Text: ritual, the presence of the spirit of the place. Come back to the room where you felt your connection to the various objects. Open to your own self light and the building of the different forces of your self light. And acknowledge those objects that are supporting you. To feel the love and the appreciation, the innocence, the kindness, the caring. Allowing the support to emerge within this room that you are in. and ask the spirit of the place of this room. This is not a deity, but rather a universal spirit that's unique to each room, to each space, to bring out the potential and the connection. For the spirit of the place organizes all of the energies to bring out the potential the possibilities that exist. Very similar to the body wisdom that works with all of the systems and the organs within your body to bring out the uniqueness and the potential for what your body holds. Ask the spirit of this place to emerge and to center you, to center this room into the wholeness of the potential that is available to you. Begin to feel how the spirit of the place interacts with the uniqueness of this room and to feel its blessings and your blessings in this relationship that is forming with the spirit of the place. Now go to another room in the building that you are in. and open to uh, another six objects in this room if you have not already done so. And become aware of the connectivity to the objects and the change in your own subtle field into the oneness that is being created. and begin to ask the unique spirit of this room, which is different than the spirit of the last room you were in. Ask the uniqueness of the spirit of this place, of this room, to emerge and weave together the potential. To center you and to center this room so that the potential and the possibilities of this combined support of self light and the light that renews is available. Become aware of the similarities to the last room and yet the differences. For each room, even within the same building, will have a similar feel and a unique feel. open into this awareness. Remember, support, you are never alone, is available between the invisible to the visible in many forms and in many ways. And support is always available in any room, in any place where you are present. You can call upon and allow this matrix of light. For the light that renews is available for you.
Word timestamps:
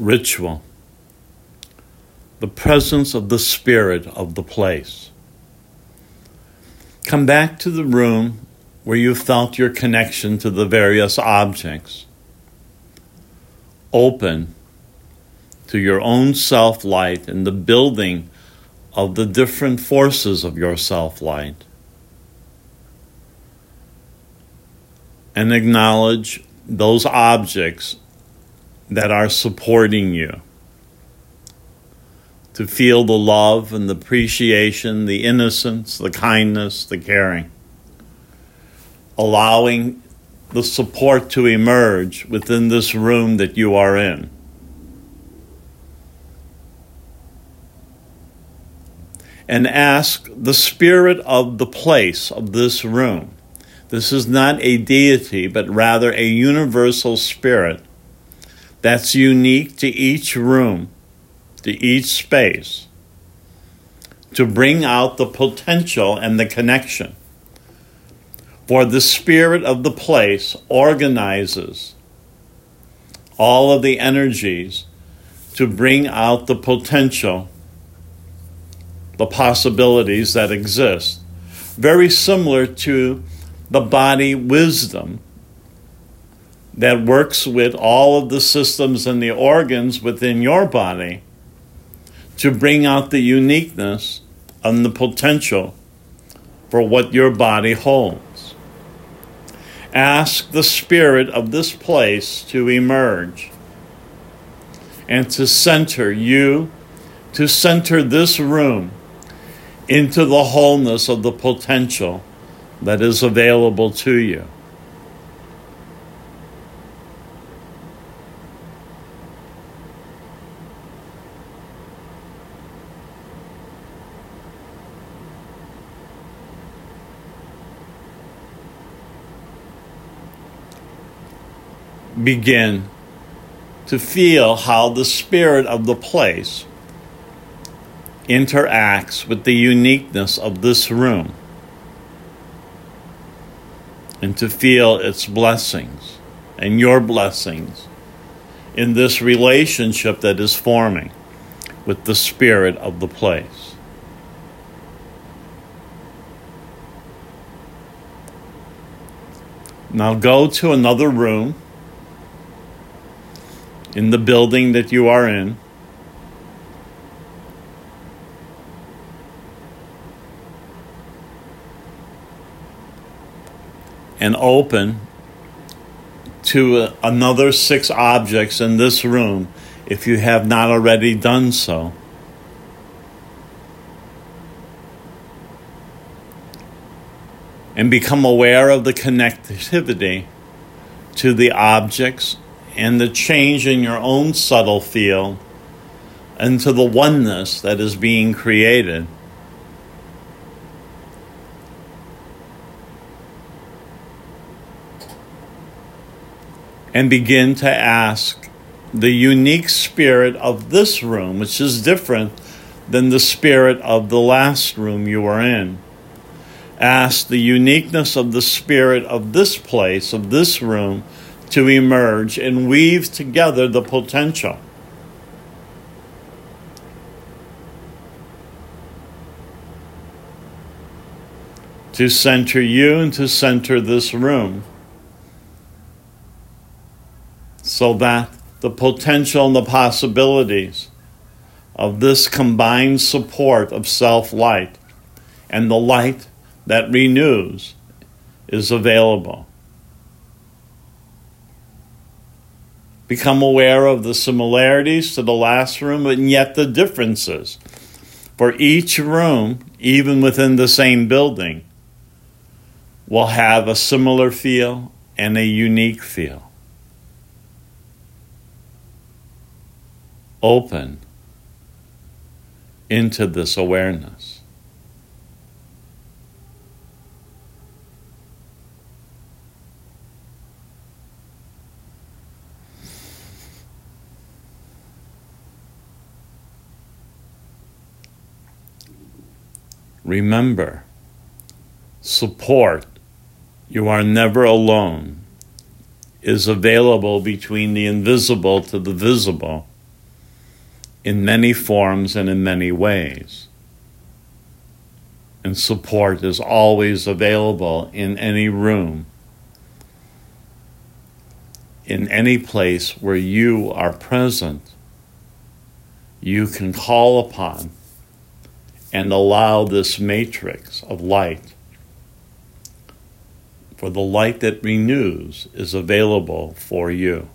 ritual, 0.00 0.62
the 2.40 2.48
presence 2.48 3.14
of 3.14 3.28
the 3.28 3.38
spirit 3.38 4.06
of 4.08 4.34
the 4.34 4.42
place. 4.42 5.10
Come 7.04 7.26
back 7.26 7.58
to 7.60 7.70
the 7.70 7.84
room 7.84 8.46
where 8.84 8.96
you 8.96 9.14
felt 9.14 9.58
your 9.58 9.70
connection 9.70 10.38
to 10.38 10.50
the 10.50 10.64
various 10.64 11.18
objects. 11.18 12.06
Open 13.92 14.54
to 15.66 15.78
your 15.78 16.00
own 16.00 16.34
self 16.34 16.84
light 16.84 17.28
and 17.28 17.46
the 17.46 17.52
building 17.52 18.30
of 18.94 19.14
the 19.14 19.26
different 19.26 19.80
forces 19.80 20.44
of 20.44 20.56
your 20.56 20.76
self 20.76 21.20
light. 21.20 21.64
And 25.34 25.52
acknowledge 25.52 26.42
those 26.66 27.06
objects 27.06 27.96
that 28.90 29.10
are 29.10 29.28
supporting 29.28 30.12
you. 30.12 30.40
To 32.54 32.66
feel 32.66 33.04
the 33.04 33.16
love 33.16 33.72
and 33.72 33.88
the 33.88 33.94
appreciation, 33.94 35.06
the 35.06 35.24
innocence, 35.24 35.96
the 35.96 36.10
kindness, 36.10 36.84
the 36.84 36.98
caring. 36.98 37.50
Allowing 39.16 40.02
the 40.50 40.64
support 40.64 41.30
to 41.30 41.46
emerge 41.46 42.26
within 42.26 42.68
this 42.68 42.94
room 42.94 43.36
that 43.36 43.56
you 43.56 43.74
are 43.74 43.96
in. 43.96 44.28
and 49.50 49.66
ask 49.66 50.28
the 50.32 50.54
spirit 50.54 51.18
of 51.26 51.58
the 51.58 51.66
place 51.66 52.30
of 52.30 52.52
this 52.52 52.84
room. 52.84 53.32
This 53.88 54.12
is 54.12 54.28
not 54.28 54.62
a 54.62 54.76
deity, 54.76 55.48
but 55.48 55.68
rather 55.68 56.12
a 56.12 56.24
universal 56.24 57.16
spirit 57.16 57.82
that's 58.82 59.14
unique 59.14 59.76
to 59.76 59.88
each 59.88 60.36
room, 60.36 60.88
to 61.62 61.72
each 61.84 62.06
space, 62.06 62.86
to 64.34 64.46
bring 64.46 64.84
out 64.84 65.16
the 65.16 65.26
potential 65.26 66.16
and 66.16 66.38
the 66.38 66.46
connection. 66.46 67.14
For 68.66 68.84
the 68.84 69.00
spirit 69.00 69.64
of 69.64 69.82
the 69.82 69.90
place 69.90 70.56
organizes 70.68 71.94
all 73.36 73.72
of 73.72 73.82
the 73.82 73.98
energies 73.98 74.84
to 75.54 75.66
bring 75.66 76.06
out 76.06 76.46
the 76.46 76.54
potential 76.54 77.48
the 79.16 79.26
possibilities 79.26 80.32
that 80.32 80.50
exist. 80.50 81.20
Very 81.76 82.08
similar 82.08 82.66
to 82.66 83.22
the 83.70 83.80
body 83.80 84.34
wisdom 84.34 85.20
that 86.74 87.04
works 87.04 87.46
with 87.46 87.74
all 87.74 88.22
of 88.22 88.28
the 88.28 88.40
systems 88.40 89.06
and 89.06 89.22
the 89.22 89.30
organs 89.30 90.00
within 90.00 90.40
your 90.42 90.66
body 90.66 91.22
to 92.36 92.50
bring 92.50 92.86
out 92.86 93.10
the 93.10 93.20
uniqueness 93.20 94.20
and 94.62 94.84
the 94.84 94.90
potential 94.90 95.74
for 96.70 96.82
what 96.82 97.12
your 97.12 97.30
body 97.30 97.72
holds. 97.72 98.54
Ask 99.92 100.52
the 100.52 100.62
spirit 100.62 101.28
of 101.30 101.50
this 101.50 101.72
place 101.72 102.42
to 102.44 102.68
emerge 102.68 103.50
and 105.08 105.28
to 105.32 105.46
center 105.46 106.12
you, 106.12 106.70
to 107.32 107.48
center 107.48 108.02
this 108.02 108.38
room 108.38 108.92
into 109.88 110.24
the 110.24 110.44
wholeness 110.44 111.08
of 111.08 111.24
the 111.24 111.32
potential 111.32 112.22
that 112.80 113.02
is 113.02 113.22
available 113.22 113.90
to 113.90 114.14
you. 114.14 114.46
Begin 132.22 132.88
to 133.86 133.98
feel 133.98 134.56
how 134.56 134.88
the 134.90 135.04
spirit 135.04 135.66
of 135.66 135.86
the 135.86 135.94
place 135.94 136.64
interacts 138.28 139.26
with 139.26 139.44
the 139.44 139.54
uniqueness 139.54 140.38
of 140.38 140.62
this 140.62 140.90
room 140.90 141.34
and 144.22 144.36
to 144.36 144.48
feel 144.48 144.96
its 144.96 145.26
blessings 145.26 146.18
and 146.58 146.78
your 146.78 147.00
blessings 147.00 147.88
in 148.74 148.94
this 148.94 149.20
relationship 149.20 150.20
that 150.20 150.38
is 150.38 150.54
forming 150.54 151.10
with 151.86 152.04
the 152.04 152.14
spirit 152.14 152.76
of 152.76 153.00
the 153.00 153.08
place. 153.08 153.74
Now 159.92 160.14
go 160.14 160.46
to 160.46 160.72
another 160.72 161.08
room 161.08 161.54
in 163.94 164.10
the 164.10 164.18
building 164.18 164.72
that 164.72 164.92
you 164.92 165.08
are 165.08 165.28
in. 165.28 165.56
and 174.20 174.36
open 174.36 175.00
to 176.42 176.76
uh, 176.76 176.94
another 177.02 177.50
six 177.50 177.90
objects 177.90 178.60
in 178.60 178.76
this 178.76 179.02
room 179.02 179.48
if 179.86 180.06
you 180.06 180.18
have 180.18 180.46
not 180.46 180.70
already 180.70 181.14
done 181.14 181.50
so. 181.50 181.92
And 187.74 187.90
become 187.90 188.26
aware 188.26 188.68
of 188.68 188.84
the 188.84 188.92
connectivity 188.92 190.26
to 191.16 191.32
the 191.32 191.50
objects 191.50 192.36
and 192.80 192.98
the 192.98 193.10
change 193.10 193.66
in 193.66 193.82
your 193.82 193.98
own 193.98 194.32
subtle 194.32 194.80
field 194.80 195.36
into 196.38 196.72
the 196.72 196.84
oneness 196.84 197.60
that 197.60 197.78
is 197.78 197.94
being 197.94 198.32
created. 198.32 199.06
and 206.92 207.08
begin 207.08 207.54
to 207.54 207.70
ask 207.70 208.50
the 208.92 209.12
unique 209.12 209.68
spirit 209.68 210.34
of 210.34 210.70
this 210.70 211.04
room, 211.04 211.38
which 211.38 211.60
is 211.60 211.82
different 211.82 212.32
than 212.88 213.10
the 213.10 213.20
spirit 213.20 213.80
of 213.82 214.08
the 214.08 214.18
last 214.18 214.76
room 214.76 215.06
you 215.06 215.22
were 215.22 215.40
in. 215.40 215.78
Ask 216.80 217.28
the 217.28 217.38
uniqueness 217.38 218.16
of 218.16 218.32
the 218.32 218.42
spirit 218.42 219.04
of 219.04 219.32
this 219.32 219.56
place, 219.56 220.12
of 220.12 220.30
this 220.30 220.60
room, 220.60 221.04
to 221.50 221.68
emerge 221.68 222.38
and 222.38 222.68
weave 222.68 223.12
together 223.12 223.68
the 223.68 223.82
potential. 223.82 224.58
To 231.94 232.08
center 232.08 232.60
you 232.60 232.98
and 232.98 233.12
to 233.14 233.28
center 233.28 233.80
this 233.80 234.14
room 234.14 234.64
so 237.62 237.94
that 237.94 238.28
the 238.60 238.70
potential 238.70 239.46
and 239.46 239.56
the 239.56 239.64
possibilities 239.64 240.88
of 241.76 242.00
this 242.00 242.28
combined 242.28 243.00
support 243.00 243.72
of 243.72 243.86
self 243.88 244.32
light 244.32 244.76
and 245.48 245.70
the 245.70 245.76
light 245.76 246.26
that 246.66 246.90
renews 246.90 247.74
is 248.48 248.70
available. 248.70 249.46
Become 253.10 253.42
aware 253.42 253.86
of 253.86 254.04
the 254.04 254.14
similarities 254.14 255.16
to 255.16 255.22
the 255.22 255.32
last 255.32 255.82
room 255.82 256.06
and 256.06 256.30
yet 256.30 256.54
the 256.54 256.64
differences. 256.64 257.58
For 258.38 258.54
each 258.54 258.98
room, 259.00 259.66
even 259.80 260.20
within 260.20 260.54
the 260.54 260.68
same 260.68 261.08
building, 261.08 261.64
will 263.08 263.26
have 263.26 263.66
a 263.66 263.74
similar 263.74 264.30
feel 264.30 264.92
and 265.18 265.36
a 265.36 265.44
unique 265.44 266.02
feel. 266.02 266.50
open 270.42 270.98
into 272.88 273.26
this 273.26 273.56
awareness. 273.56 274.39
Remember, 290.10 290.82
support, 292.00 292.84
you 293.68 293.86
are 293.86 294.02
never 294.02 294.42
alone, 294.42 295.20
is 296.20 296.48
available 296.48 297.20
between 297.20 297.74
the 297.74 297.86
invisible 297.86 298.60
to 298.60 298.80
the 298.80 298.92
visible 298.92 299.68
in 301.04 301.24
many 301.24 301.52
forms 301.52 302.16
and 302.16 302.28
in 302.28 302.42
many 302.42 302.72
ways. 302.72 303.46
And 305.44 305.56
support 305.56 306.24
is 306.24 306.40
always 306.40 307.06
available 307.06 307.88
in 307.92 308.18
any 308.18 308.48
room, 308.48 309.06
in 311.86 312.08
any 312.08 312.36
place 312.36 313.00
where 313.00 313.14
you 313.14 313.70
are 313.70 313.92
present. 313.92 314.72
You 316.20 316.48
can 316.48 316.72
call 316.72 317.30
upon 317.30 317.70
and 318.92 319.12
allow 319.12 319.64
this 319.64 319.98
matrix 319.98 320.82
of 320.84 321.00
light. 321.00 321.54
For 323.76 323.90
the 323.90 324.00
light 324.00 324.40
that 324.40 324.62
renews 324.62 325.48
is 325.54 325.72
available 325.74 326.52
for 326.54 326.90
you. 326.90 327.28